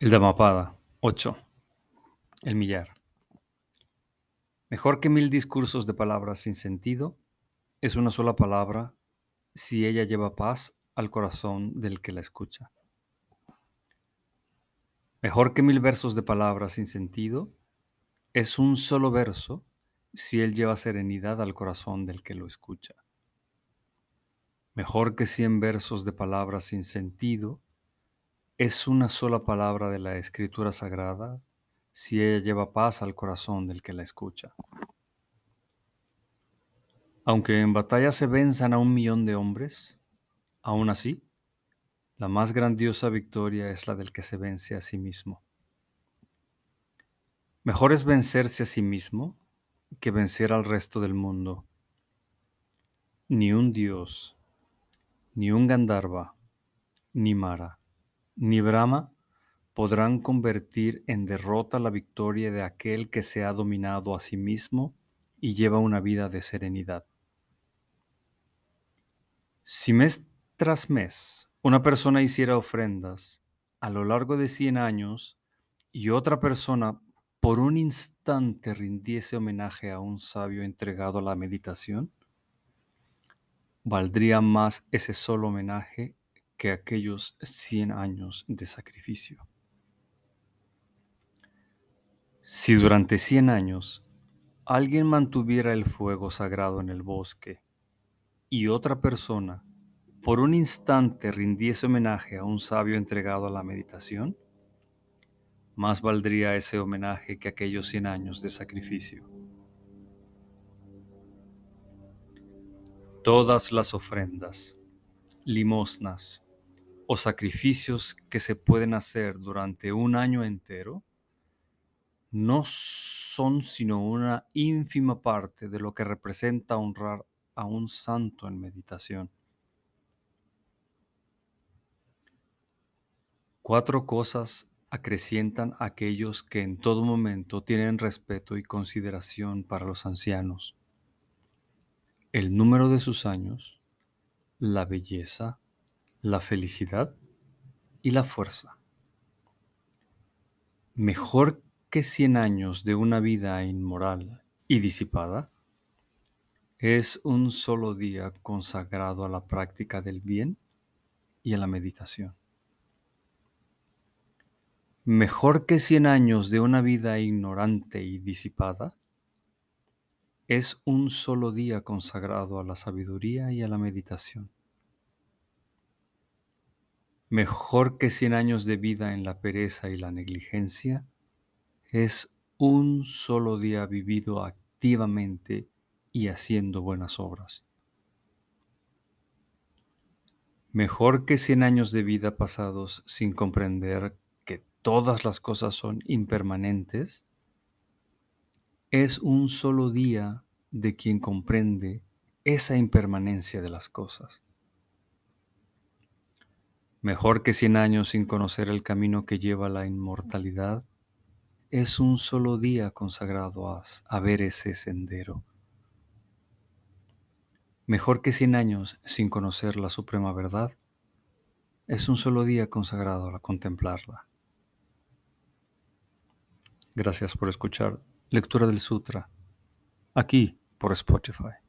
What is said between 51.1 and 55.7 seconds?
mundo. Ni un dios, ni un